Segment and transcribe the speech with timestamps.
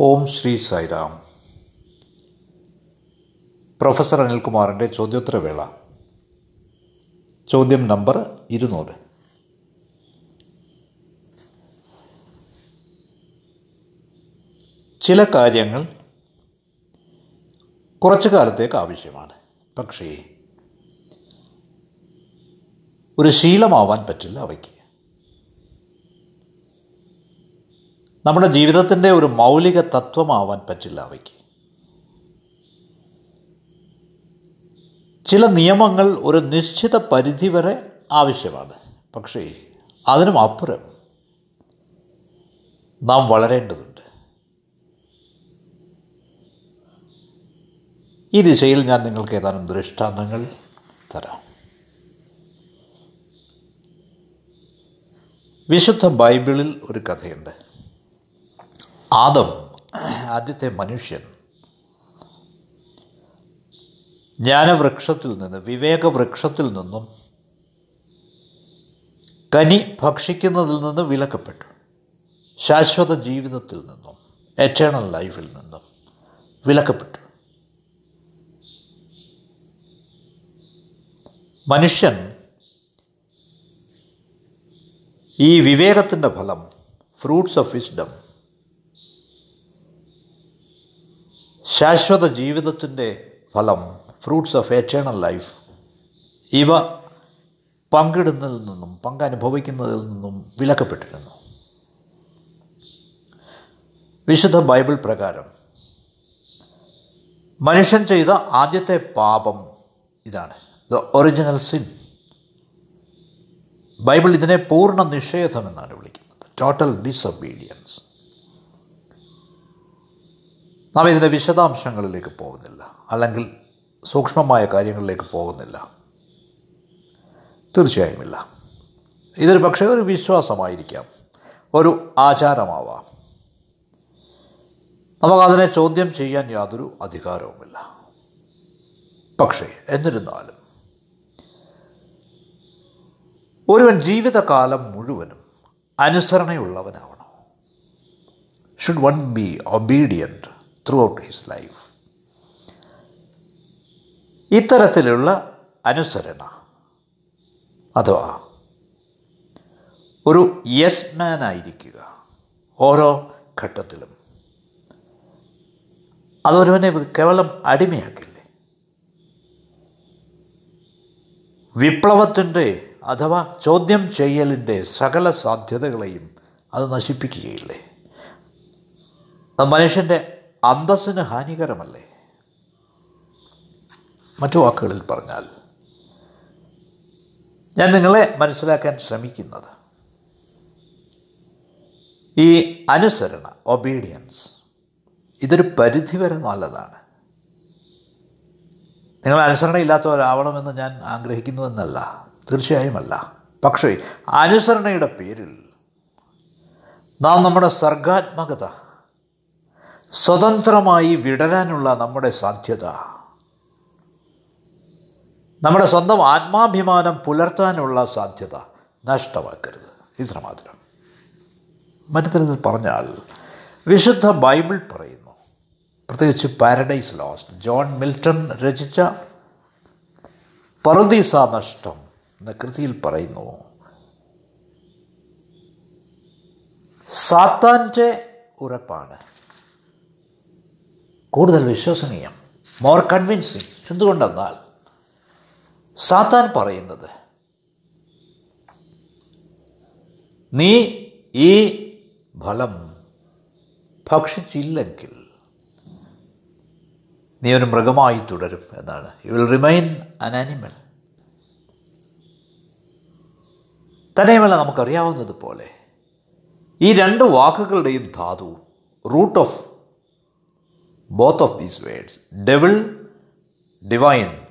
[0.00, 1.22] ഓം Shri Sairam
[3.80, 5.66] professor അനിൽകുമാറിന്റെ ചോദ്യോത്തരവേള.
[7.48, 8.94] ചോദ്യം നമ്പർ ഇരുന്നൂറ്
[15.00, 15.88] ചില കാര്യങ്ങൾ
[17.98, 19.32] കുറച്ചു കാലത്തേക്ക് ആവശ്യമാണ്.
[19.78, 20.24] പക്ഷേ
[23.18, 24.77] ഒരു ശീലമാവാൻ പറ്റില്ല അവയ്ക്ക്.
[28.26, 31.38] നമ്മുടെ ജീവിതത്തിന്റെ ഒരു മൗലിക തത്വമാവാൻ പറ്റില്ല അവയ്ക്ക്.
[35.26, 38.72] ചില നിയമങ്ങൾ ഒരു നിശ്ചിത പരിധി വരെ ആവശ്യമാണ്.
[39.16, 39.66] പക്ഷേ
[40.08, 40.92] അതിനും അപ്പുറം
[43.02, 44.00] നാം വളരേണ്ടതുണ്ട്.
[48.34, 50.46] ഈ ദിശയിൽ ഞാൻ നിങ്ങൾക്ക് ഏതാനും ദൃഷ്ടാന്തങ്ങൾ
[51.14, 51.40] തരാം.
[55.70, 57.67] വിശുദ്ധ ബൈബിളിൽ ഒരു കഥയുണ്ട്.
[59.12, 59.76] ആദം
[60.28, 61.20] ആദ്യത്തെ മനുഷ്യൻ.
[64.40, 67.08] ജ്ഞാനവൃക്ഷത്തിൽ നിന്ന് വിവേകവൃക്ഷത്തിൽ നിന്നും
[69.54, 71.64] കനി ഭക്ഷിക്കുന്നതിൽ നിന്ന് വിലക്കപ്പെട്ടു.
[72.58, 74.16] ശാശ്വത ജീവിതത്തിൽ നിന്നും
[74.58, 75.80] എറ്റേണൽ ലൈഫിൽ നിന്നും
[76.66, 77.18] വിലക്കപ്പെട്ടു.
[81.68, 82.34] മനുഷ്യൻ
[85.38, 86.70] ഈ വിവേകത്തിന്റെ ഫലം
[87.18, 88.27] ഫ്രൂട്ട്സ് ഓഫ് വിസ്ഡം
[91.68, 95.52] ശാശ്വത ജീവിതത്തിന്റെ ഫലം ഫ്രൂട്ട്സ് ഓഫ് എറ്റേണൽ ലൈഫ്
[96.52, 96.78] ഇവ
[97.92, 101.30] പങ്കിടുന്നതിൽ നിന്നും പങ്കനുഭവിക്കുന്നതിൽ നിന്നും വിലക്കപ്പെട്ടിരുന്നു.
[104.28, 105.44] വിശുദ്ധ ബൈബിൾ പ്രകാരം
[107.60, 109.70] മനുഷ്യൻ ചെയ്ത ആദ്യത്തെ പാപം
[110.26, 110.54] ഇതാണ്.
[110.92, 111.98] ദ ഒറിജിനൽ സിൻ
[114.00, 116.46] ബൈബിൾ ഇതിനെ പൂർണ നിഷേധം എന്നാണ് വിളിക്കുന്നത്.
[116.60, 118.07] ടോട്ടൽ ഡിസൊബീഡിയൻസ്
[120.96, 123.06] നാം ഇതിന്റെ വിശദാംശങ്ങളിലേക്ക് പോകുന്നില്ല.
[123.10, 123.56] അല്ലെങ്കിൽ
[124.04, 125.90] സൂക്ഷ്മമായ കാര്യങ്ങളിലേക്ക് പോകുന്നില്ല.
[127.78, 128.48] തീർച്ചയായുമില്ല.
[129.38, 131.04] ഇതൊരു പക്ഷേ ഒരു വിശ്വാസമായിരിക്കാം.
[131.74, 133.04] ഒരു ആചാരമാവാം.
[135.22, 137.98] നമുക്കതിനെ ചോദ്യം ചെയ്യാൻ യാതൊരു അധികാരവുമില്ല.
[139.40, 140.58] പക്ഷേ എന്നിരുന്നാലും
[143.68, 145.44] ഒരുവൻ ജീവിതകാലം മുഴുവനും
[145.98, 147.26] അനുസരണയുള്ളവനാവണം.
[148.80, 150.57] Should one be obedient
[151.04, 151.88] throughout his life
[154.54, 156.62] ഇത്തരത്തിലുള്ള അനുസരണ
[157.96, 158.40] അഥവാ
[160.26, 162.26] ഒരു യെസ് മാൻ ആയിരിക്കുക
[162.80, 164.16] ഓരോ ഘട്ടത്തിലും.
[166.46, 168.50] അതൊരുവനെ കേവലം അടിമയാക്കില്ലേ?
[171.76, 176.36] വിപ്ലവത്തിന്റെ അഥവാ ചോദ്യം ചെയ്യലിന്റെ സകല സാധ്യതകളെയും
[176.74, 177.90] അത് നശിപ്പിക്കുകയില്ലേ?
[179.64, 182.08] മനുഷ്യന്റെ അന്തസ്സിന് ഹാനികരമല്ലേ?
[184.40, 185.48] മറ്റു വാക്കുകളിൽ പറഞ്ഞാൽ
[187.78, 189.78] ഞാൻ നിങ്ങളെ മനസ്സിലാക്കാൻ ശ്രമിക്കുന്നത്
[192.36, 194.48] ഈ അനുസരണ ഒബീഡിയൻസ്
[195.42, 196.94] ഇതൊരു പരിധിവരെ നല്ലതാണ്.
[199.26, 205.68] നിങ്ങൾ അനുസരണയില്ലാത്തവരാവണമെന്ന് ഞാൻ ആഗ്രഹിക്കുന്നുവെന്നല്ല തീർച്ചയായുമല്ല പക്ഷേ അനുസരണയുടെ പേരിൽ
[207.22, 208.87] നാം നമ്മുടെ സർഗാത്മകത
[210.12, 212.84] സ്വതന്ത്രമായി വിടരാനുള്ള നമ്മുടെ സാധ്യത.
[215.62, 218.56] നമ്മുടെ സ്വന്തം ആത്മാഭിമാനം പുലർത്താനുള്ള സാധ്യത
[219.04, 220.22] നഷ്ടമാക്കരുത്.
[220.22, 220.74] ഇത്രമാത്രം
[222.10, 223.18] മറ്റു തരത്തിൽ പറഞ്ഞാൽ
[223.86, 225.30] വിശുദ്ധ ബൈബിൾ പറയുന്നു.
[226.08, 227.60] പ്രത്യേകിച്ച് പാരഡൈസ് ലോസ്റ്റ്.
[227.60, 229.00] ജോൺ മിൽട്ടൺ രചിച്ച
[230.86, 231.96] പറുദീസ നഷ്ടം
[232.40, 233.64] എന്ന കൃതിയിൽ പറയുന്നു
[237.12, 238.30] സാത്താന്റെ
[238.60, 239.27] ഉറപ്പാണ്.
[241.32, 242.32] കൂടുതൽ വിശ്വസനീയം
[242.82, 244.54] മോർ കൺവിൻസിങ് എന്തുകൊണ്ടെന്നാൽ
[245.96, 247.08] സാത്താൻ പറയുന്നത്
[250.52, 250.72] നീ
[251.34, 251.50] ഈ
[252.34, 252.94] ഫലം
[254.10, 255.14] ഭക്ഷിച്ചില്ലെങ്കിൽ
[257.42, 259.12] നീ ഒരു മൃഗമായി തുടരും എന്നാണ്.
[259.26, 260.72] You will remain an animal
[264.16, 265.68] തന്നെയുമല്ല നമുക്കറിയാവുന്നതുപോലെ
[266.80, 268.56] ഈ രണ്ട് വാക്കുകളുടെയും ധാതു
[269.04, 269.67] root of
[271.10, 272.98] both of these words devil
[273.92, 274.46] divine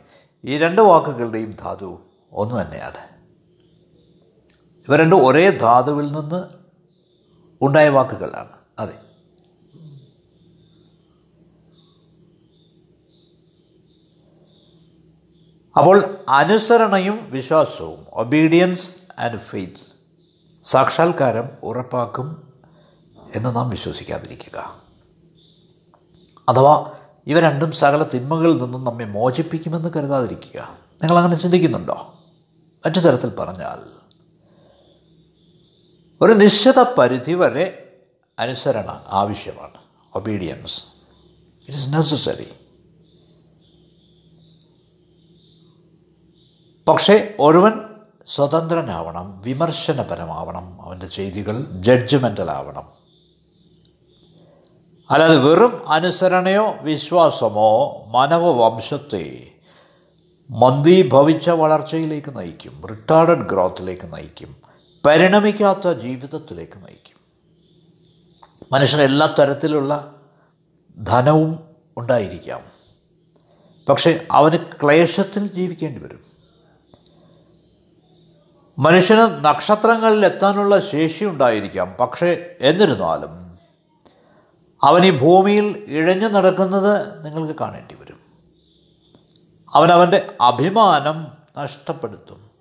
[0.45, 2.01] ഈ രണ്ട് വാക്കുകളുടെയും ധാതു
[2.31, 3.17] ഒന്ന് തന്നെയാണ്.
[4.87, 6.43] ഇവ രണ്ടും ഒരേ ധാതുവിൽ നിന്ന്
[7.61, 8.51] ഉണ്ടായ വാക്കുകളാണ്.
[8.79, 9.07] അതെ.
[15.77, 18.89] അപ്പോൾ അനുസരണയും വിശ്വാസവും ഒബീഡിയൻസ്
[19.19, 19.97] ആൻഡ് ഫെയ്ത്ത്
[20.63, 22.53] സാക്ഷാത്കാരം ഉറപ്പാക്കും
[23.35, 24.86] എന്ന് നാം വിശ്വസിക്കാതിരിക്കുക.
[26.49, 26.91] അഥവാ
[27.27, 30.59] ഇവ രണ്ടും സകല തിന്മകളിൽ നിന്നും നമ്മെ മോചിപ്പിക്കുമെന്ന് കരുതാതിരിക്കുക.
[31.03, 32.13] നിങ്ങളങ്ങനെ ചിന്തിക്കുന്നുണ്ടോ?
[32.85, 33.79] മറ്റു തരത്തിൽ പറഞ്ഞാൽ
[36.21, 37.83] ഒരു നിശ്ചിത പരിധി വരെ
[38.39, 39.77] അനുസരണ ആവശ്യമാണ്.
[40.15, 40.81] ഒബീഡിയൻസ്
[41.67, 42.47] ഇറ്റ് ഇസ് നെസസറി
[46.87, 47.73] പക്ഷേ ഒരുവൻ
[48.27, 52.96] സ്വതന്ത്രനാവണം വിമർശനപരമാവണം അവന്റെ ചെയ്തികൾ ജഡ്ജ്മെന്റൽ ആവണം.
[55.11, 59.51] അല്ലാതെ വെറും അനുസരണയോ വിശ്വാസമോ മാനവവംശത്തെ
[60.51, 64.55] മന്ദീഭവിച്ച വളർച്ചയിലേക്ക് നയിക്കും റിട്ടാർഡഡ് ഗ്രോത്തിലേക്ക് നയിക്കും
[65.05, 67.17] പരിണമിക്കാത്ത ജീവിതത്തിലേക്ക് നയിക്കും.
[68.71, 70.15] മനുഷ്യന് എല്ലാ തരത്തിലുള്ള
[71.03, 71.59] ധനവും
[71.97, 72.59] ഉണ്ടായിരിക്കാം.
[73.89, 76.19] പക്ഷെ അവന് ക്ലേശത്തിൽ ജീവിക്കേണ്ടി വരും.
[78.79, 81.93] മനുഷ്യന് നക്ഷത്രങ്ങളിൽ എത്താനുള്ള ശേഷി ഉണ്ടായിരിക്കാം.
[81.99, 83.46] പക്ഷേ എന്നിരുന്നാലും
[84.83, 88.19] അവൻ ഈ ഭൂമിയിൽ ഇഴഞ്ഞു നടക്കുന്നത് നിങ്ങൾക്ക് കാണേണ്ടി വരും.
[89.73, 91.27] അവൻ അവന്റെ അഭിമാനം
[91.57, 92.51] നഷ്ടപ്പെടുത്തും.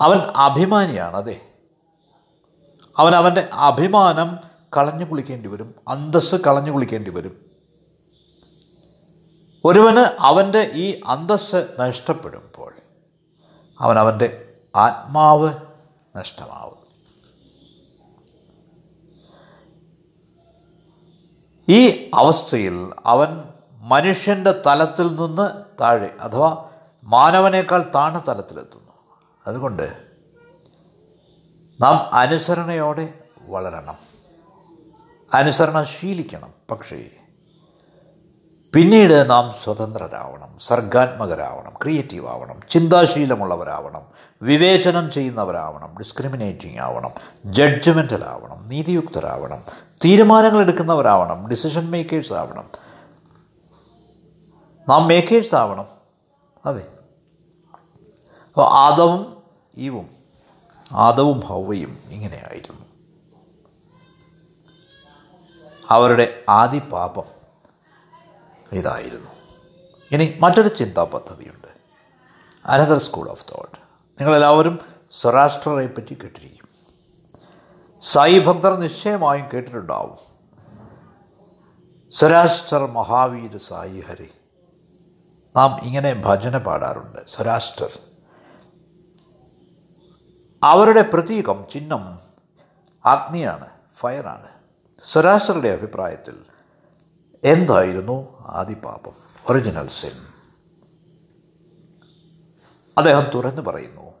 [0.00, 1.40] അവൻ അഭിമാനിയാണ് അതെ.
[2.98, 4.38] അവൻ അവന്റെ അഭിമാനം
[4.76, 7.44] കളഞ്ഞു കുളിക്കേണ്ടി വരും അന്തസ് കളഞ്ഞു കുളിക്കേണ്ടി വരും.
[9.64, 12.74] ഒരുവന് അവന്റെ ഈ അന്തസ് നഷ്ടപ്പെടുമ്പോൾ
[13.80, 15.50] അവൻ അവന്റെ ആത്മാവ്
[16.16, 16.83] നഷ്ടമാവും
[21.68, 26.70] ഈ അവസ്ഥയിൽ അവൻ മനുഷ്യന്റെ തലത്തിൽ നിന്ന് താഴെ അഥവാ
[27.04, 28.92] മാനവനേക്കാൾ താണ തലത്തിലെത്തുന്നു.
[29.46, 29.96] അതുകൊണ്ട്
[31.80, 33.14] നാം അനുസരണയോടെ
[33.46, 33.98] വളരണം.
[35.34, 36.50] അനുസരണ ശീലിക്കണം.
[36.70, 37.04] പക്ഷേ
[38.74, 44.02] പിന്നീട് നാം സ്വതന്ത്രരാവണം സർഗാത്മകരാവണം ക്രിയേറ്റീവ് ആവണം ചിന്താശീലമുള്ളവരാവണം
[44.42, 47.10] വിവേചനം ചെയ്യുന്നവരാവണം ഡിസ്ക്രിമിനേറ്റിംഗ് ആവണം
[47.44, 49.62] ജഡ്ജ്മെന്റൽ ആവണം നീതിയുക്തരാവണം
[50.04, 52.70] തീരുമാനങ്ങൾ എടുക്കുന്നവരാവണം ഡിസിഷൻ മേക്കേഴ്സ് ആവണം.
[54.88, 55.88] നാം മേക്കേഴ്സ് ആവണം.
[56.66, 56.88] അതെ.
[58.48, 59.42] അപ്പോൾ ആദവും
[59.76, 60.10] ഈവും
[60.92, 62.86] ആദവും ഹൗവയും ഇങ്ങനെയായിരുന്നു.
[65.90, 67.24] അവരുടെ ആദി പാപം
[68.72, 69.30] ഇതായിരുന്നു.
[70.12, 71.68] ഇനി മറ്റൊരു ചിന്താ പദ്ധതിയുണ്ട്
[72.66, 73.78] അനദർ സ്കൂൾ ഓഫ് തോട്ട്
[74.20, 74.78] നിങ്ങളെല്ലാവരും
[75.12, 76.53] സ്വരാഷ്ട്രയെ പറ്റി കേട്ടിരിക്കും
[78.04, 80.18] സായി ഭക്തർ നിശ്ചയമായും കേട്ടിട്ടുണ്ടാവും.
[82.12, 84.30] സ്വരാഷ്ട്ര മഹാവീര് സായി ഹരി.
[85.56, 87.98] നാം ഇങ്ങനെ ഭജന പാടാറുണ്ട് സ്വരാഷ്ട്രർ.
[90.62, 92.18] അവരുടെ പ്രതീകം ചിഹ്നം
[93.06, 94.48] അഗ്നിയാണ് ഫയറാണ്.
[95.04, 96.38] സ്വരാഷ്ട്രരുടെ അഭിപ്രായത്തിൽ
[97.44, 99.12] എന്തായിരുന്നു ആദിപാപം
[99.48, 100.26] ഒറിജിനൽ സിൻ?
[102.98, 104.14] അദ്ദേഹം തുറന്നു പറയുന്നു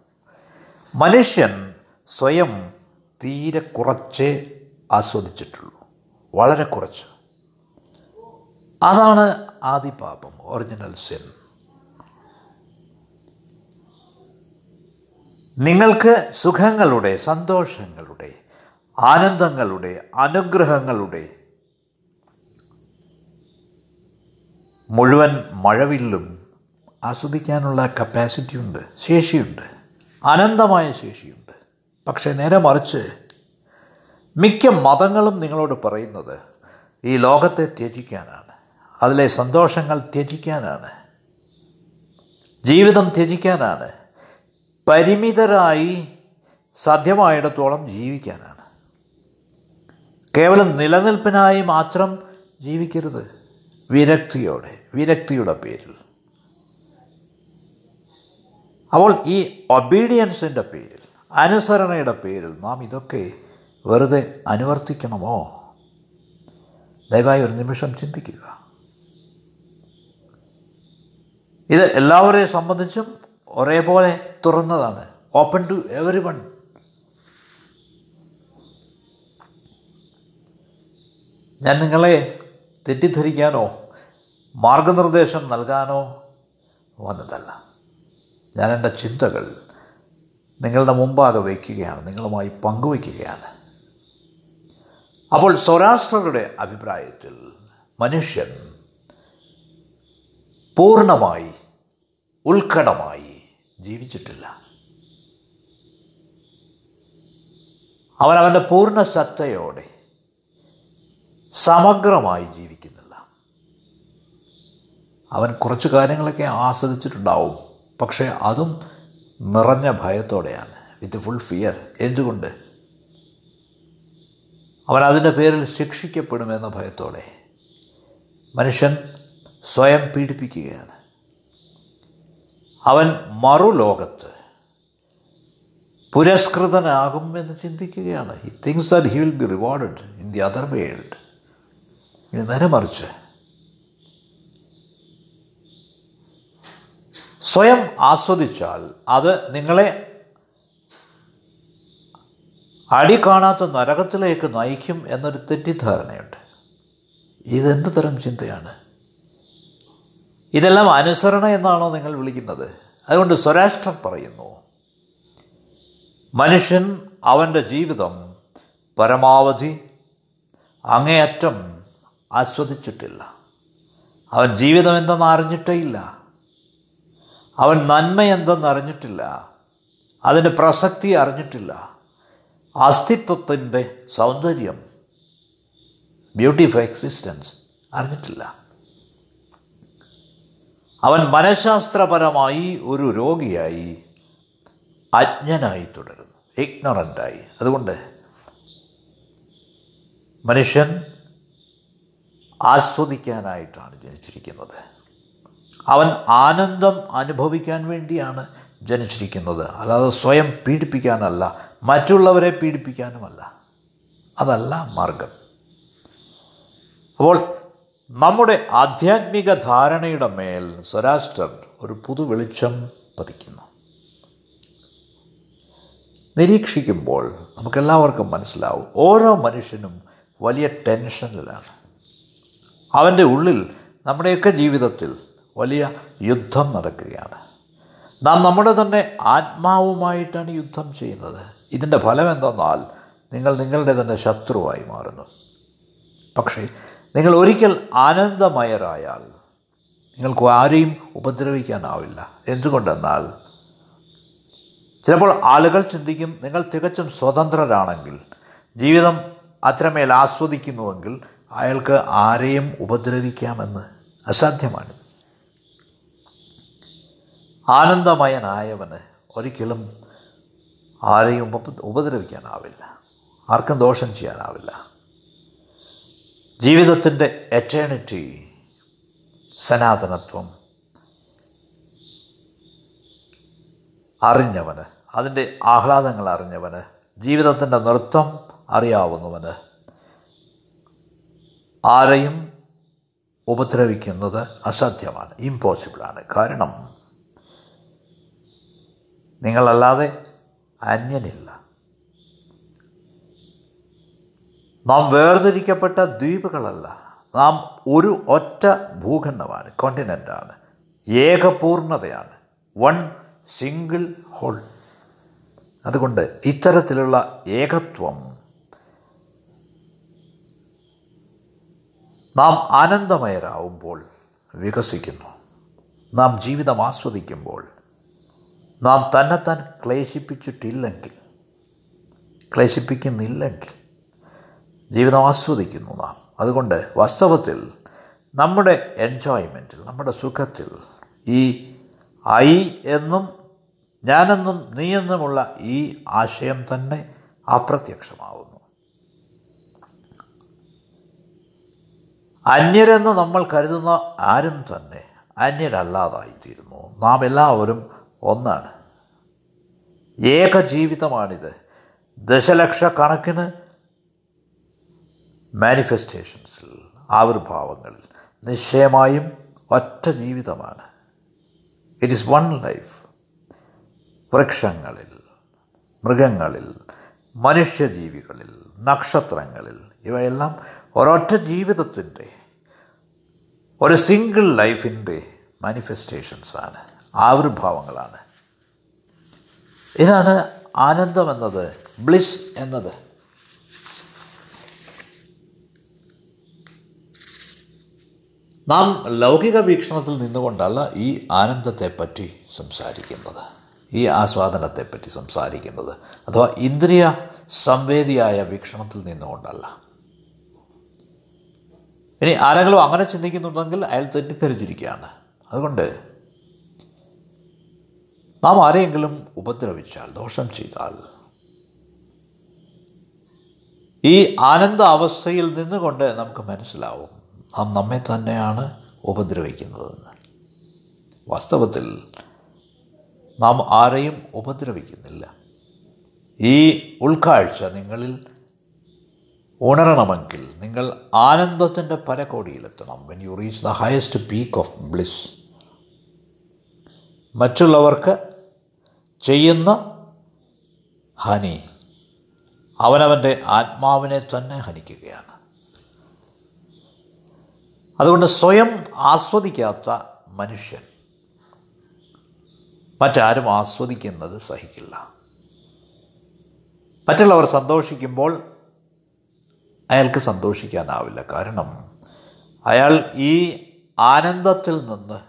[0.94, 1.74] മനുഷ്യൻ
[2.06, 2.73] സ്വയം
[3.24, 4.60] തീരെ കുറച്ചേ
[4.92, 5.86] ആസ്വദിച്ചിട്ടുള്ളൂ.
[6.34, 7.14] വളരെ കുറച്ച്.
[8.82, 11.32] അതാണ് ആദിപാപം ഒറിജിനൽ സിൻ
[15.58, 18.34] നിങ്ങൾക്ക് സുഖങ്ങളുടെ സന്തോഷങ്ങളുടെ
[18.98, 21.36] ആനന്ദങ്ങളുടെ അനുഗ്രഹങ്ങളുടെ
[24.90, 26.46] മുഴുവൻ മഴവില്ലും
[27.04, 29.62] ആസ്വദിക്കാനുള്ള കപ്പാസിറ്റി ഉണ്ട് ശേഷിയുണ്ട്.
[30.24, 31.53] അനന്തമായ ശേഷിയുണ്ട്.
[32.06, 33.10] പക്ഷേ നേരെ മറിച്ച്
[34.36, 36.38] മിക്ക മതങ്ങളും നിങ്ങളോട് പറയുന്നത്
[37.04, 38.52] ഈ ലോകത്തെ ത്യജിക്കാനാണ്.
[39.02, 40.90] അതിലെ സന്തോഷങ്ങൾ ത്യജിക്കാനാണ്.
[42.64, 43.92] ജീവിതം ത്യജിക്കാനാണ്.
[44.88, 46.08] പരിമിതരായി
[46.76, 48.64] സാധ്യമായിടത്തോളം ജീവിക്കാനാണ്.
[50.36, 52.22] കേവലം നിലനിൽപ്പിനായി മാത്രം
[52.60, 53.30] ജീവിക്കരുത്.
[53.90, 55.94] വിരക്തിയോടെ വിരക്തിയുടെ പേരിൽ.
[58.92, 61.03] അപ്പോൾ ഈ ഒബീഡിയൻസിന്റെ പേരിൽ
[61.34, 63.32] അനുസരണയുടെ പേരിൽ നാം ഇതൊക്കെ
[63.86, 65.60] വെറുതെ അനുവർത്തിക്കണമോ?
[67.12, 68.64] ദയവായി ഒരു നിമിഷം ചിന്തിക്കുക.
[71.70, 75.08] ഇത് എല്ലാവരെയും സംബന്ധിച്ചും ഒരേപോലെ തുറന്നതാണ്.
[75.34, 76.50] ഓപ്പൺ ടു എവറി വൺ
[81.62, 82.38] ഞാൻ നിങ്ങളെ
[82.88, 83.78] തെറ്റിദ്ധരിക്കാനോ
[84.56, 86.22] മാർഗനിർദ്ദേശം നൽകാനോ
[87.00, 87.64] വന്നതല്ല.
[88.56, 89.63] ഞാൻ എന്റെ ചിന്തകൾ
[90.64, 93.64] നിങ്ങളുടെ മുമ്പാകെ വയ്ക്കുകയാണ് നിങ്ങളുമായി പങ്കുവയ്ക്കുകയാണ്.
[95.34, 97.52] അപ്പോൾ സൗരാഷ്ട്രരുടെ അഭിപ്രായത്തിൽ
[98.00, 98.74] മനുഷ്യൻ
[100.76, 101.50] പൂർണമായി
[102.46, 103.42] ഉത്കടമായി
[103.80, 104.46] ജീവിച്ചിട്ടില്ല.
[108.20, 109.90] അവൻ അവന്റെ പൂർണ സത്തയോടെ
[111.52, 113.28] സമഗ്രമായി ജീവിക്കുന്നില്ല.
[115.32, 117.58] അവൻ കുറച്ച് കാര്യങ്ങളൊക്കെ ആസ്വദിച്ചിട്ടുണ്ടാവും
[118.00, 118.93] പക്ഷേ അതും
[119.44, 120.74] നിറഞ്ഞ ഭയത്തോടെയാണ്.
[121.02, 122.46] വിത്ത് ഫുൾ ഫിയർ എന്തുകൊണ്ട്?
[124.88, 127.22] അവൻ അതിന്റെ പേരിൽ ശിക്ഷിക്കപ്പെടുമെന്ന ഭയത്തോടെ.
[128.54, 128.96] മനുഷ്യൻ
[129.64, 130.88] സ്വയം പീഡിപ്പിക്കുകയാണ്.
[132.84, 134.34] അവൻ മറുലോകത്ത്
[136.12, 138.40] പുരസ്കൃതനാകും എന്ന് ചിന്തിക്കുകയാണ്.
[138.40, 141.24] He thinks that he will be rewarded in the other world
[142.32, 143.23] ഇനി നേരെ മറിച്ച്
[147.44, 150.10] സ്വയം ആസ്വദിച്ചാൽ അത് നിങ്ങളെ
[152.92, 156.36] അടി കാണാത്ത നരകത്തിലേക്ക് നയിക്കും എന്നൊരു തെറ്റിദ്ധാരണയുണ്ട്.
[157.46, 158.74] ഇതെന്ത് തരം ചിന്തയാണ്?
[160.54, 162.74] ഇതെല്ലാം അനുസരണ എന്നാണോ നിങ്ങൾ വിളിക്കുന്നത്?
[163.08, 164.62] അതുകൊണ്ട് സ്വരാഷ്ട്രം പറയുന്നു.
[166.34, 168.34] മനുഷ്യൻ അവന്റെ ജീവിതം
[168.98, 169.78] പരമാവധി
[170.84, 171.84] അങ്ങേയറ്റം
[172.32, 173.34] ആസ്വദിച്ചിട്ടില്ല.
[174.32, 176.23] അവൻ ജീവിതം എന്തെന്ന് അറിഞ്ഞിട്ടേ ഇല്ല.
[177.58, 179.50] അവൻ നന്മ എന്തെന്നറിഞ്ഞിട്ടില്ല
[180.24, 181.98] അതിന്റെ പ്രസക്തി അറിഞ്ഞിട്ടില്ല.
[182.76, 184.84] അസ്തിത്വത്തിന്റെ സൗന്ദര്യം
[186.36, 187.56] ബ്യൂട്ടി ഓഫ് എക്സിസ്റ്റൻസ്
[187.94, 188.56] അറിഞ്ഞിട്ടില്ല.
[191.04, 194.04] അവൻ മനഃശാസ്ത്രപരമായി ഒരു രോഗിയായി
[195.14, 198.14] അജ്ഞനായി തുടരുന്നു ഇഗ്നറന്റായി അതുകൊണ്ട്
[200.44, 201.02] മനുഷ്യൻ
[202.62, 204.93] ആസ്വദിക്കാനായിട്ടാണ് ജനിച്ചിരിക്കുന്നത്.
[205.88, 208.46] അവൻ ആനന്ദം അനുഭവിക്കാൻ വേണ്ടിയാണ്
[208.82, 209.70] ജനിച്ചിരിക്കുന്നത്.
[209.70, 213.52] അല്ലാതെ സ്വയം പീഡിപ്പിക്കാനല്ല മറ്റുള്ളവരെ പീഡിപ്പിക്കാനുമല്ല.
[214.38, 215.28] അതല്ല മാർഗം.
[217.16, 217.54] അപ്പോൾ
[218.10, 222.88] നമ്മുടെ ആധ്യാത്മിക ധാരണയുടെ മേൽ സ്വരാഷ്ട്രർ ഒരു പുതു വെളിച്ചം
[223.20, 223.62] പതിക്കുന്നു.
[226.38, 230.02] നിരീക്ഷിക്കുമ്പോൾ നമുക്കെല്ലാവർക്കും മനസ്സിലാവും ഓരോ മനുഷ്യനും
[230.42, 231.84] വലിയ ടെൻഷനിലാണ്.
[232.92, 233.74] അവന്റെ ഉള്ളിൽ
[234.06, 235.18] നമ്മുടെയൊക്കെ ജീവിതത്തിൽ
[235.56, 235.90] വലിയ
[236.22, 237.44] യുദ്ധം നടക്കുകയാണ്.
[238.26, 241.46] നാം നമ്മുടെ തന്നെ ആത്മാവുമായിട്ടാണ് യുദ്ധം ചെയ്യുന്നത്.
[241.72, 242.84] ഇതിന്റെ ഫലം എന്തെന്നാൽ
[243.32, 245.22] നിങ്ങൾ നിങ്ങളുടെ തന്നെ ശത്രുവായി മാറുന്നു.
[246.38, 246.68] പക്ഷേ
[247.16, 249.22] നിങ്ങൾ ഒരിക്കൽ ആനന്ദമയരായാൽ
[250.18, 252.30] നിങ്ങൾക്ക് ആരെയും ഉപദ്രവിക്കാനാവില്ല.
[252.48, 253.44] എന്തുകൊണ്ടെന്നാൽ
[255.06, 258.18] ചിലപ്പോൾ ആളുകൾ ചിന്തിക്കും നിങ്ങൾ തികച്ചും സ്വതന്ത്രരാണെങ്കിൽ
[258.76, 259.20] ജീവിതം
[259.64, 261.20] അത്രമേൽ ആസ്വദിക്കുന്നുവെങ്കിൽ
[261.52, 263.80] അയാൾക്ക് ആരെയും ഉപദ്രവിക്കാമെന്ന്.
[264.26, 265.03] അസാധ്യമാണ്.
[267.68, 268.98] ആനന്ദമയനായവന്
[269.36, 269.96] ഒരിക്കലും
[271.04, 272.98] ആരെയും ഉപ ഉപദ്രവിക്കാനാവില്ല.
[273.50, 274.90] ആർക്കും ദോഷം ചെയ്യാനാവില്ല.
[276.60, 278.52] ജീവിതത്തിന്റെ എറ്റേണിറ്റി
[279.58, 280.54] സനാതനത്വം
[284.22, 286.82] അറിഞ്ഞവന് അതിന്റെ ആഹ്ലാദങ്ങൾ അറിഞ്ഞവന്
[287.20, 288.38] ജീവിതത്തിന്റെ നൃത്തം
[288.70, 289.52] അറിയാവുന്നവന്
[291.86, 292.52] ആരെയും
[293.48, 295.30] ഉപദ്രവിക്കുന്നത് അസാധ്യമാണ്.
[295.38, 296.93] ഇമ്പോസിബിളാണ് കാരണം
[299.44, 300.24] നിങ്ങളല്ലാതെ
[300.82, 301.60] അന്യനില്ല.
[304.86, 306.86] നാം വേർതിരിക്കപ്പെട്ട ദ്വീപുകളല്ല.
[307.34, 308.66] നാം ഒരു ഒറ്റ
[309.02, 310.52] ഭൂഖണ്ഡമാണ് കോണ്ടിനെന്റാണ്
[311.10, 312.30] ഏകപൂർണതയാണ്.
[312.78, 313.10] വൺ
[313.58, 314.62] സിംഗിൾ ഹോൾ
[315.86, 318.38] അതുകൊണ്ട് ഇത്തരത്തിലുള്ള ഏകത്വം
[322.36, 324.04] നാം ആനന്ദമയരാകുമ്പോൾ
[324.54, 325.28] വികസിക്കുന്നു.
[326.14, 327.66] നാം ജീവിതം ആസ്വദിക്കുമ്പോൾ
[328.84, 331.10] നാം തന്നെത്താൻ ക്ലേശിപ്പിച്ചിട്ടില്ലെങ്കിൽ
[332.54, 333.84] ക്ലേശിപ്പിക്കുന്നില്ലെങ്കിൽ
[334.92, 336.16] ജീവിതം ആസ്വദിക്കുന്നു നാം.
[336.40, 337.72] അതുകൊണ്ട് വാസ്തവത്തിൽ
[338.34, 340.70] നമ്മുടെ എൻജോയ്മെന്റിൽ നമ്മുടെ സുഖത്തിൽ
[341.28, 341.74] ഈ
[342.28, 343.28] ഐ എന്നും
[344.04, 347.14] ഞാനെന്നും നീയെന്നുമുള്ള ഈ ആശയം തന്നെ
[347.54, 348.60] അപ്രത്യക്ഷമാവുന്നു.
[352.46, 355.04] അന്യരെന്ന് നമ്മൾ കരുതുന്ന ആരും തന്നെ
[355.38, 356.98] അന്യരല്ലാതായിത്തീരുന്നു.
[356.98, 357.90] നാം എല്ലാവരും
[358.22, 358.73] ഒന്നാണ്.
[360.18, 361.54] ഏക ജീവിതമാണിത്
[362.18, 363.52] ദശലക്ഷക്കണക്കിന്
[365.56, 366.78] മാനിഫെസ്റ്റേഷൻസിൽ
[367.10, 368.02] ആവിർഭാവങ്ങളിൽ
[368.44, 369.32] നിശ്ചയമായും
[369.70, 370.82] ഒറ്റ ജീവിതമാണ്.
[372.02, 373.06] ഇറ്റ് ഈസ് വൺ ലൈഫ്
[374.34, 375.20] വൃക്ഷങ്ങളിൽ
[376.04, 376.74] മൃഗങ്ങളിൽ
[377.36, 380.60] മനുഷ്യജീവികളിൽ നക്ഷത്രങ്ങളിൽ ഇവയെല്ലാം
[380.96, 382.28] ഒരൊറ്റ ജീവിതത്തിന്റെ
[383.80, 388.23] ഒരു സിംഗിൾ ലൈഫിന്റെ മാനിഫെസ്റ്റേഷൻസാണ് ആവിർഭാവങ്ങളാണ്.
[390.00, 392.92] ഇതാണ് ആനന്ദം എന്നത് ബ്ലിസ് എന്നത്.
[398.68, 403.42] നാം ലൗകിക വീക്ഷണത്തിൽ നിന്നുകൊണ്ടല്ല ഈ ആനന്ദത്തെപ്പറ്റി സംസാരിക്കുന്നത്
[403.92, 405.96] ഈ ആസ്വാദനത്തെപ്പറ്റി സംസാരിക്കുന്നത്.
[406.28, 407.16] അഥവാ ഇന്ദ്രിയ
[407.64, 409.78] സംവേദിയായ വീക്ഷണത്തിൽ നിന്നുകൊണ്ടല്ല.
[412.22, 415.08] ഇനി ആരെങ്കിലും അങ്ങനെ ചിന്തിക്കുന്നുണ്ടെങ്കിൽ അയാൾ തെറ്റിദ്ധരിച്ചിരിക്കുകയാണ്.
[415.52, 416.13] അതുകൊണ്ട്
[418.44, 420.94] നാം ആരെയെങ്കിലും ഉപദ്രവിച്ചാൽ ദോഷം ചെയ്താൽ
[424.04, 427.08] ഈ ആനന്ദ അവസ്ഥയിൽ നിന്നുകൊണ്ട് നമുക്ക് മനസ്സിലാവും
[427.58, 430.14] നാം നമ്മെ തന്നെയാണ് ഉപദ്രവിക്കുന്നതെന്ന്
[431.28, 432.02] വാസ്തവത്തിൽ
[433.40, 435.34] നാം ആരെയും ഉപദ്രവിക്കുന്നില്ല.
[436.40, 438.26] ഈ ഉൾക്കാഴ്ച നിങ്ങളിൽ
[439.60, 443.06] ഉണരണമെങ്കിൽ നിങ്ങൾ ആനന്ദത്തിന്റെ പരകോടിയിലെത്തണം.
[443.06, 445.44] When you reach the highest peak of bliss
[447.36, 448.33] മറ്റുള്ളവർക്ക്
[449.24, 449.90] ചെയ്യുന്ന
[451.18, 451.64] ഹനി.
[452.80, 455.34] അവനവന്റെ ആത്മാവിനെ തന്നെ ഹനിക്കുകയാണ്.
[458.00, 460.80] അതുകൊണ്ട് സ്വയം ആസ്വദിക്കാത്ത മനുഷ്യൻ
[463.02, 465.08] മറ്റാരും ആസ്വദിക്കുന്നത് സഹിക്കില്ല.
[467.08, 468.56] മറ്റുള്ളവർ സന്തോഷിക്കുമ്പോൾ
[469.90, 471.22] അയാൾക്ക് സന്തോഷിക്കാനാവില്ല.
[471.32, 471.98] കാരണം
[472.66, 473.64] അയാൾ ഈ
[473.98, 475.20] ആനന്ദത്തിൽ നിന്ന്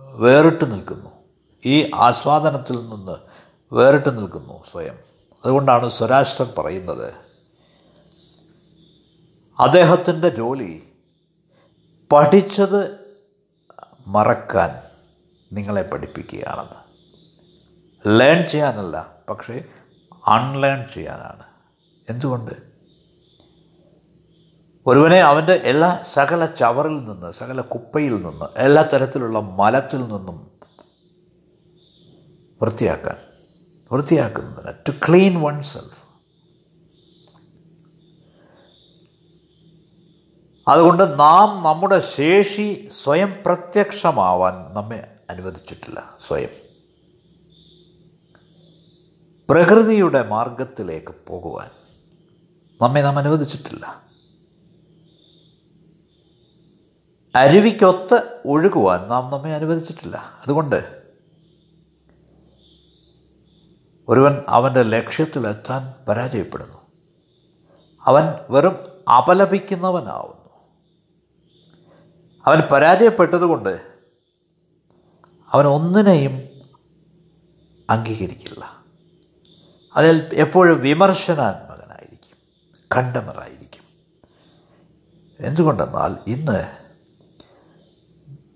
[0.00, 1.19] വേറിട്ട് നിൽക്കുന്നു.
[1.64, 3.16] ഈ ആസ്വാദനത്തിൽ നിന്ന്
[3.74, 4.98] വേറിട്ട് നിൽക്കുന്നു സ്വയം.
[5.44, 7.14] അതുകൊണ്ടാണ് സ്വരാഷ്ട്രൻ പറയുന്നത്
[9.60, 10.82] അദ്ദേഹത്തിന്റെ ജോലി
[12.12, 12.98] പഠിച്ചത്
[14.06, 14.82] മറക്കാൻ
[15.52, 16.90] നിങ്ങളെ പഠിപ്പിക്കുകയാണെന്ന്.
[18.20, 19.64] ലേൺ ചെയ്യാനല്ല പക്ഷേ
[20.26, 21.42] അൺലേൺ ചെയ്യാനാണ്.
[22.08, 22.70] എന്തുകൊണ്ട്?
[24.86, 30.59] ഒരുവനെ അവന്റെ എല്ലാ സകല ചവറിൽ നിന്ന് സകല കുപ്പയിൽ നിന്ന് എല്ലാ തരത്തിലുള്ള മലത്തിൽ നിന്നും
[32.62, 33.16] വൃത്തിയാക്കാൻ
[33.92, 36.00] വൃത്തിയാക്കുന്നതിന് ടു ക്ലീൻ വൺ സെൽഫ്
[40.68, 46.48] അതുകൊണ്ട് നാം നമ്മുടെ ശേഷി സ്വയം പ്രത്യക്ഷമാവാൻ നമ്മെ അനുവദിച്ചിട്ടില്ല സ്വയം.
[49.48, 51.70] പ്രകൃതിയുടെ മാർഗത്തിലേക്ക് പോകുവാൻ
[52.82, 54.02] നമ്മെ നാം അനുവദിച്ചിട്ടില്ല.
[57.34, 60.16] അരുവിക്കൊത്ത് ഒഴുകുവാൻ നാം നമ്മെ അനുവദിച്ചിട്ടില്ല.
[60.16, 60.99] അതുകൊണ്ട്
[64.10, 66.78] ഒരുവൻ അവന്റെ ലക്ഷ്യത്തിലെത്താൻ പരാജയപ്പെടുന്നു.
[68.04, 68.76] അവൻ വെറും
[69.10, 70.50] അപലപിക്കുന്നവനാവുന്നു.
[72.46, 73.90] അവൻ പരാജയപ്പെട്ടതുകൊണ്ട്
[75.52, 76.42] അവൻ ഒന്നിനെയും
[77.90, 78.76] അംഗീകരിക്കില്ല.
[79.96, 82.36] അതിൽ എപ്പോഴും വിമർശനാത്മകനായിരിക്കും
[82.96, 83.84] കണ്ടമറായിരിക്കും.
[85.40, 86.76] എന്തുകൊണ്ടെന്നാൽ ഇന്ന്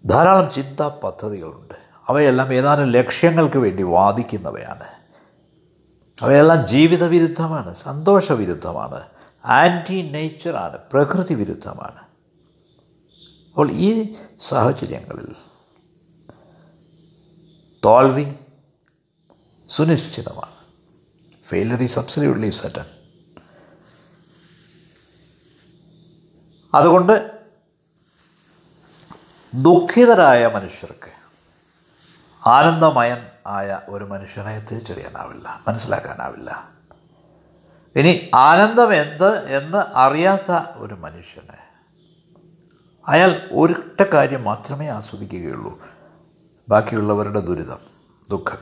[0.08, 1.74] ധാരാളം ചിന്താ പദ്ധതികളുണ്ട്.
[2.08, 4.93] അവയെല്ലാം ഏതാനും ലക്ഷ്യങ്ങൾക്ക് വേണ്ടി വാദിക്കുന്നവയാണ്.
[6.22, 9.08] അവയെല്ലാം ജീവിത വിരുദ്ധമാണ് സന്തോഷ വിരുദ്ധമാണ്
[9.44, 12.00] ആന്റി നേച്ചറാണ് പ്രകൃതി വിരുദ്ധമാണ്
[13.50, 14.14] അപ്പോൾ ഈ
[14.48, 15.34] സാഹചര്യങ്ങളിൽ
[17.84, 18.26] തോൽവി
[19.70, 20.54] സുനിശ്ചിതമാണ്.
[21.48, 22.84] ഫെയിലർ ഈസ് അബ്സല്യൂട്ട്ലി സെറ്റൻ
[26.74, 27.40] അതുകൊണ്ട്
[29.54, 31.23] ദുഃഖിതരായ മനുഷ്യർക്ക്
[32.46, 36.68] ആനന്ദമയൻ ആയ ഒരു മനുഷ്യനെ തിരിച്ചറിയാനാവില്ല മനസ്സിലാക്കാനാവില്ല.
[37.96, 41.58] ഇനി ആനന്ദം എന്ത് എന്ന് അറിയാത്ത ഒരു മനുഷ്യനെ
[43.08, 45.78] അയാൾ ഒരൊറ്റ കാര്യം മാത്രമേ ആസ്വദിക്കുകയുള്ളൂ
[46.68, 47.78] ബാക്കിയുള്ളവരുടെ ദുരിതം
[48.30, 48.58] ദുഃഖം.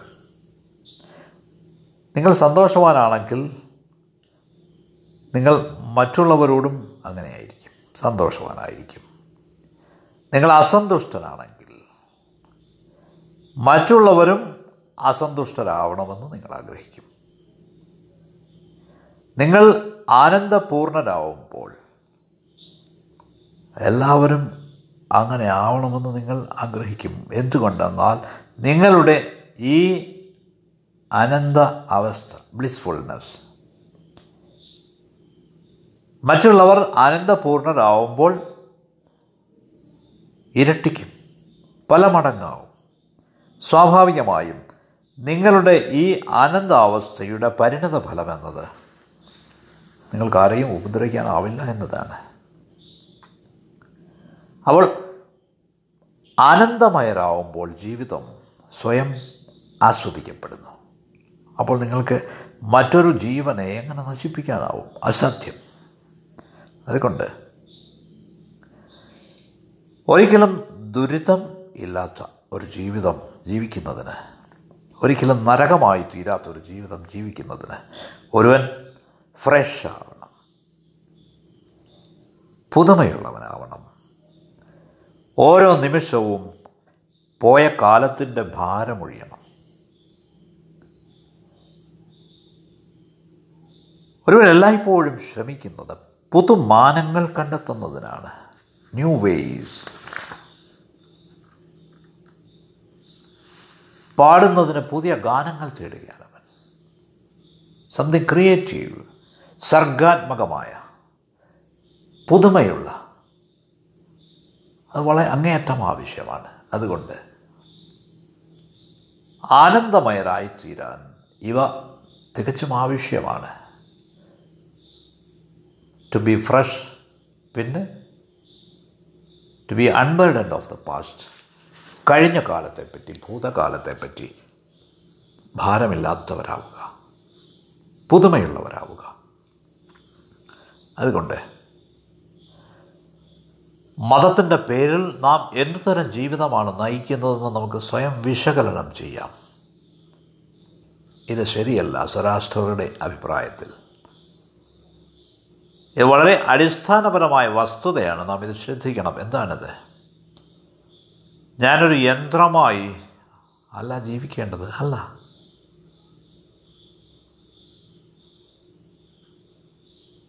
[2.16, 3.62] നിങ്ങൾ സന്തോഷവാനാണെങ്കിൽ
[5.34, 9.02] നിങ്ങൾ മറ്റുള്ളവരോടും അങ്ങനെയായിരിക്കും സന്തോഷവാനായിരിക്കും.
[10.34, 11.61] നിങ്ങൾ അസന്തുഷ്ടനാണെങ്കിൽ
[13.56, 14.64] മറ്റുള്ളവരും
[14.98, 17.04] അസന്തുഷ്ടരാവണമെന്ന് നിങ്ങൾ ആഗ്രഹിക്കും.
[19.38, 21.72] നിങ്ങൾ ആനന്ദപൂർണരാവുമ്പോൾ
[23.76, 24.72] എല്ലാവരും
[25.12, 27.26] അങ്ങനെ ആവണമെന്ന് നിങ്ങൾ ആഗ്രഹിക്കും.
[27.32, 28.18] എന്തുകൊണ്ടെന്നാൽ
[28.58, 30.08] നിങ്ങളുടെ ഈ
[31.12, 31.56] അനന്ത
[31.90, 33.52] അവസ്ഥ ബ്ലിസ്ഫുൾനെസ്
[36.24, 38.56] മറ്റുള്ളവർ ആനന്ദപൂർണരാവുമ്പോൾ
[40.54, 41.08] ഇരട്ടിക്കും
[41.90, 42.71] പല മടങ്ങാവും
[43.68, 44.62] സ്വാഭാവികമായും
[45.18, 48.64] നിങ്ങളുടെ ഈ ആനന്ദാവസ്ഥയുടെ പരിണത ഫലമെന്നത്
[50.14, 52.32] നിങ്ങൾക്ക് ആരെയും ഉപദ്രവിക്കാനാവില്ല എന്നതാണ്.
[54.68, 55.14] അവൾ
[56.38, 58.34] ആനന്ദമയരാവുമ്പോൾ ജീവിതം
[58.80, 59.14] സ്വയം
[59.82, 60.70] ആസ്വദിക്കപ്പെടുന്നു.
[61.58, 62.30] അപ്പോൾ നിങ്ങൾക്ക്
[62.62, 65.04] മറ്റൊരു ജീവനെ എങ്ങനെ നശിപ്പിക്കാനാവും?
[65.04, 65.54] അസാധ്യം
[66.88, 67.30] അതുകൊണ്ട്
[70.08, 71.42] ഒരിക്കലും ദുരിതം
[71.76, 74.32] ഇല്ലാത്ത ഒരു ജീവിതം ജീവിക്കുന്നതിന്.
[75.02, 77.76] ഒരിക്കലും നരകമായി തീരാത്തൊരു ജീവിതം ജീവിക്കുന്നതിന്
[78.34, 78.68] ഒരുവൻ
[79.36, 80.28] ഫ്രഷ് ആവണം
[82.74, 83.86] പുതുമയുള്ളവനാവണം.
[85.38, 86.50] ഓരോ നിമിഷവും
[87.40, 89.42] പോയ കാലത്തിന്റെ ഭാരമൊഴിയണം.
[94.28, 95.96] ഒരുവൻ എല്ലായ്പ്പോഴും ശ്രമിക്കുന്നത്
[96.32, 98.32] പുതുമാനങ്ങൾ കണ്ടെത്തുന്നതിനാണ്.
[98.94, 100.01] ന്യൂ വേയ്സ്
[104.18, 106.40] പാടുന്നതിന് പുതിയ ഗാനങ്ങൾ തേടുകയാണ് അവൻ.
[107.90, 109.04] സംതിങ് ക്രിയേറ്റീവ്
[109.62, 110.82] സർഗാത്മകമായ
[112.28, 113.14] പുതുമയുള്ള.
[114.94, 116.48] അത് വളരെ അങ്ങേയറ്റം ആവശ്യമാണ്.
[116.72, 117.12] അതുകൊണ്ട്
[119.44, 121.56] ആനന്ദമയരായിത്തീരാൻ ഇവ
[122.38, 123.62] തികച്ചും ആവശ്യമാണ്.
[126.14, 126.98] ടു ബി ഫ്രഷ്
[127.54, 127.88] പിന്നെ
[129.70, 131.41] to be unburdened of the past
[132.12, 134.34] കഴിഞ്ഞ കാലത്തെപ്പറ്റി ഭൂതകാലത്തെപ്പറ്റി
[135.56, 136.98] ഭാരമില്ലാത്തവരാവുക
[138.10, 139.16] പുതുമയുള്ളവരാവുക.
[140.98, 141.34] അതുകൊണ്ട്
[143.98, 149.30] മതത്തിന്റെ പേരിൽ നാം എന്തുതരം ജീവിതമാണ് നയിക്കുന്നതെന്ന് നമുക്ക് സ്വയം വിശകലനം ചെയ്യാം.
[151.28, 153.66] ഇത് ശരിയല്ല സ്വരാഷ്ട്രരുടെ അഭിപ്രായത്തിൽ.
[155.96, 158.28] ഇത് വളരെ അടിസ്ഥാനപരമായ വസ്തുതയാണ്.
[158.28, 159.20] നാം ഇത് ശ്രദ്ധിക്കണം.
[159.20, 159.91] എന്താണിത്?
[161.62, 162.96] ഞാനൊരു യന്ത്രമായി
[163.72, 165.16] അല്ല ജീവിക്കേണ്ടത് അല്ല.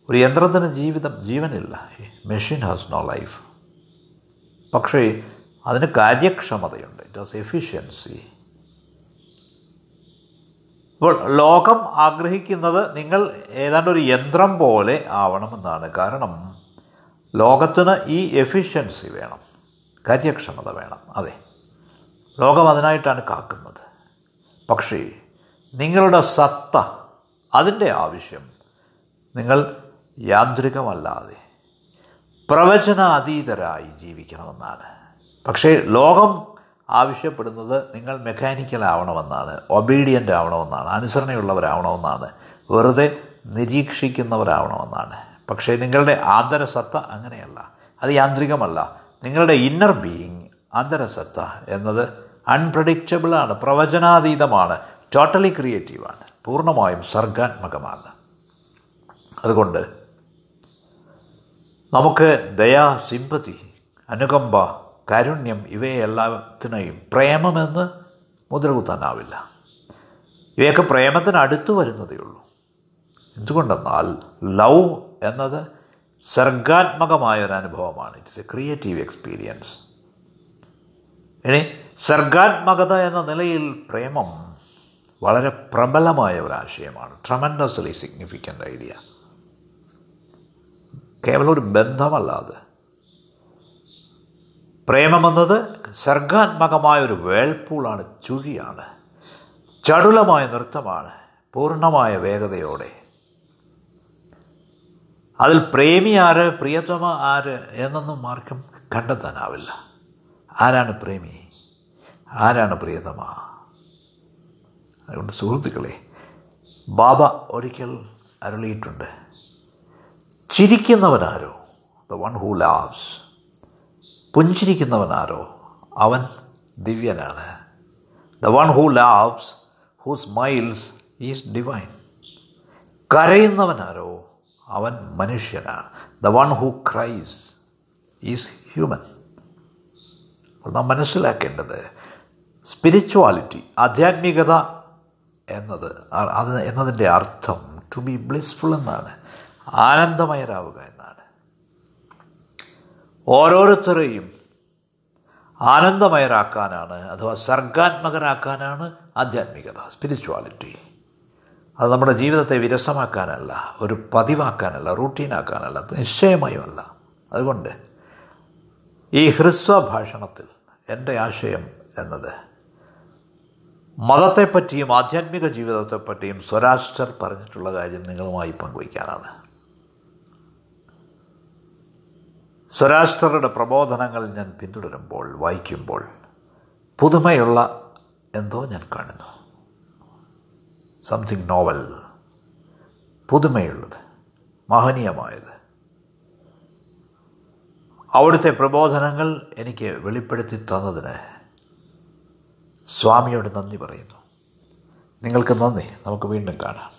[0.10, 1.90] ഒരു യന്ത്രത്തിന് ജീവിതം ജീവനില്ല.
[2.26, 3.42] മെഷീൻ ഹാസ് നോ ലൈഫ്
[4.74, 5.24] പക്ഷേ
[5.66, 7.04] അതിന് കാര്യക്ഷമതയുണ്ട്.
[7.04, 8.28] ഇറ്റ് ഹാസ് എഫിഷ്യൻസി
[11.38, 15.92] ലോകം ആഗ്രഹിക്കുന്നത് നിങ്ങൾ ഏതാണ്ട് ഒരു യന്ത്രം പോലെ ആവണമെന്നാണ്.
[15.94, 16.62] കാരണം
[17.36, 19.53] ലോകത്തിന് ഈ എഫിഷ്യൻസി വേണം.
[20.10, 21.34] കാര്യക്ഷമത വേണം അതെ.
[22.40, 23.84] ലോകം അതിനായിട്ടാണ് കാക്കുന്നത്.
[24.70, 25.12] പക്ഷേ
[25.74, 26.82] നിങ്ങളുടെ സത്ത
[27.56, 28.52] അതിന്റെ ആവശ്യം
[29.36, 29.76] നിങ്ങൾ
[30.20, 31.36] യാന്ത്രികമല്ലാതെ
[32.50, 35.14] പ്രവചനാതീതരായി ജീവിക്കണമെന്നാണ്.
[35.48, 36.54] പക്ഷേ ലോകം
[36.90, 42.30] ആവശ്യപ്പെടുന്നത് നിങ്ങൾ മെക്കാനിക്കൽ ആവണമെന്നാണ് ഒബീഡിയന്റ് ആവണമെന്നാണ് അനുസരണയുള്ളവരാവണമെന്നാണ്
[42.72, 45.18] വെറുതെ നിരീക്ഷിക്കുന്നവരാവണമെന്നാണ്.
[45.50, 47.72] പക്ഷേ നിങ്ങളുടെ ആന്തരസത്ത അങ്ങനെയല്ല
[48.04, 49.03] അത് യാന്ത്രികമല്ല.
[49.24, 52.10] നിങ്ങളുടെ ഇന്നർ ബീയിങ് അന്തരസത്ത എന്നത്
[52.48, 54.80] അൺപ്രഡിക്റ്റബിളാണ് പ്രവചനാതീതമാണ്
[55.16, 58.12] ടോട്ടലി ക്രിയേറ്റീവാണ് പൂർണമായും സർഗാത്മകമാണ്.
[59.44, 59.86] അതുകൊണ്ട്
[61.94, 63.74] നമുക്ക് ദയാ സിമ്പതി
[64.10, 64.58] അനുകമ്പ
[65.12, 67.90] കാരുണ്യം ഇവയെല്ലാത്തിനെയും പ്രേമമെന്ന്
[68.52, 69.52] മുദ്രകുത്താനാവില്ല.
[70.58, 72.44] ഇവയൊക്കെ പ്രേമത്തിന് അടുത്ത് വരുന്നതേ ഉള്ളൂ.
[73.38, 74.18] എന്തുകൊണ്ടെന്നാൽ
[74.58, 75.83] ലവ് എന്നത്
[76.32, 79.78] സർഗാത്മകമായ ഒരു അനുഭവമാണ് ഇറ്റ്സ് എ ക്രിയേറ്റീവ് എക്സ്പീരിയൻസ്
[81.48, 81.72] ഇനി
[82.06, 84.58] സർഗാത്മകത എന്ന നിലയിൽ പ്രേമം
[85.24, 88.94] വളരെ പ്രബലമായ ഒരു ആശയമാണ് ട്രമൻഡസ്ലി സിഗ്നിഫിക്കന്റ് ഐഡിയ
[91.28, 92.54] കേവലം ഒരു ബന്ധമല്ലാതെ.
[94.90, 98.86] പ്രേമമെന്നത് സർഗാത്മകമായ ഒരു വേൾപൂളാണ് ചുഴിയാണ്.
[99.84, 101.12] ചടുലമായ നൃത്തമാണ്
[101.54, 103.03] പൂർണമായ വേഗതയോടെ.
[105.40, 108.64] അതിൽ പ്രേമി ആര് പ്രിയതമ ആര് എന്നൊന്നും ആർക്കും
[108.96, 109.72] കണ്ടെത്താനാവില്ല.
[110.62, 111.48] ആരാണ് പ്രേമി?
[112.32, 113.22] ആരാണ് പ്രിയതമ?
[115.10, 116.06] അതുകൊണ്ട് സുഹൃത്തുക്കളെ
[116.90, 118.10] ബാബ ഒരിക്കൽ
[118.44, 119.04] അരുളിയിട്ടുണ്ട്.
[120.50, 121.60] ചിരിക്കുന്നവനാരോ?
[122.12, 123.22] ദ വൺ ഹൂ ലാവ്സ്
[124.34, 125.62] പുഞ്ചിരിക്കുന്നവനാരോ?
[125.98, 126.26] അവൻ
[126.80, 127.60] ദിവ്യനാണ്.
[128.44, 129.54] The one who laughs
[129.98, 131.88] who smiles is divine
[133.16, 134.23] കരയുന്നവനാരോ?
[134.68, 135.90] അവൻ മനുഷ്യനാണ്.
[136.24, 137.56] The one who cries
[138.24, 139.00] is human
[140.68, 141.92] നാം മനസ്സിലാക്കേണ്ടത്
[142.66, 144.52] സ്പിരിച്വാലിറ്റി ആധ്യാത്മികത
[145.50, 149.16] എന്നത് അത് എന്നതിന്റെ അർത്ഥം ടു ബി ബ്ലിസ്ഫുൾ എന്നാണ്.
[149.70, 151.24] ആനന്ദമയരാവുക എന്നാണ്.
[153.28, 154.32] ഓരോരുത്തരെയും
[155.62, 160.78] ആനന്ദമയരാക്കാനാണ് അഥവാ സർഗാത്മകരാക്കാനാണ് ആധ്യാത്മികത സ്പിരിച്വാലിറ്റി
[161.84, 166.96] അത് നമ്മുടെ ജീവിതത്തെ വിരസമാക്കാനല്ല ഒരു പതിവാക്കാനല്ല റൂട്ടീനാക്കാനല്ല നിശ്ചയമായുമല്ല.
[167.34, 167.70] അതുകൊണ്ട്
[169.14, 170.46] ഈ ഹ്രസ്വ ഭാഷണത്തിൽ
[170.90, 171.68] എന്റെ ആശയം
[171.98, 172.34] എന്നത്
[174.00, 179.44] മതത്തെപ്പറ്റിയും ആധ്യാത്മിക ജീവിതത്തെപ്പറ്റിയും സ്വരാഷ്ട്രർ പറഞ്ഞിട്ടുള്ള കാര്യം നിങ്ങളുമായി പങ്കുവയ്ക്കാനാണ്.
[182.72, 186.06] സ്വരാഷ്ട്രരുടെ പ്രബോധനങ്ങൾ ഞാൻ പിന്തുടരുമ്പോൾ വായിക്കുമ്പോൾ
[187.00, 187.92] പുതുമയുള്ള
[188.36, 189.33] എന്തോ ഞാൻ കാണുന്നു.
[191.04, 191.96] സംതിങ് നോവൽ
[193.30, 193.98] പുതുമയുള്ളത്
[194.70, 195.64] മഹനീയമായത്.
[198.14, 201.38] അവിടുത്തെ പ്രബോധനങ്ങൾ എനിക്ക് വെളിപ്പെടുത്തി തന്നതിന്
[202.88, 204.16] സ്വാമിയോട് നന്ദി പറയുന്നു.
[205.24, 205.84] നിങ്ങൾക്ക് നന്ദി.
[206.08, 206.92] നമുക്ക് വീണ്ടും കാണാം.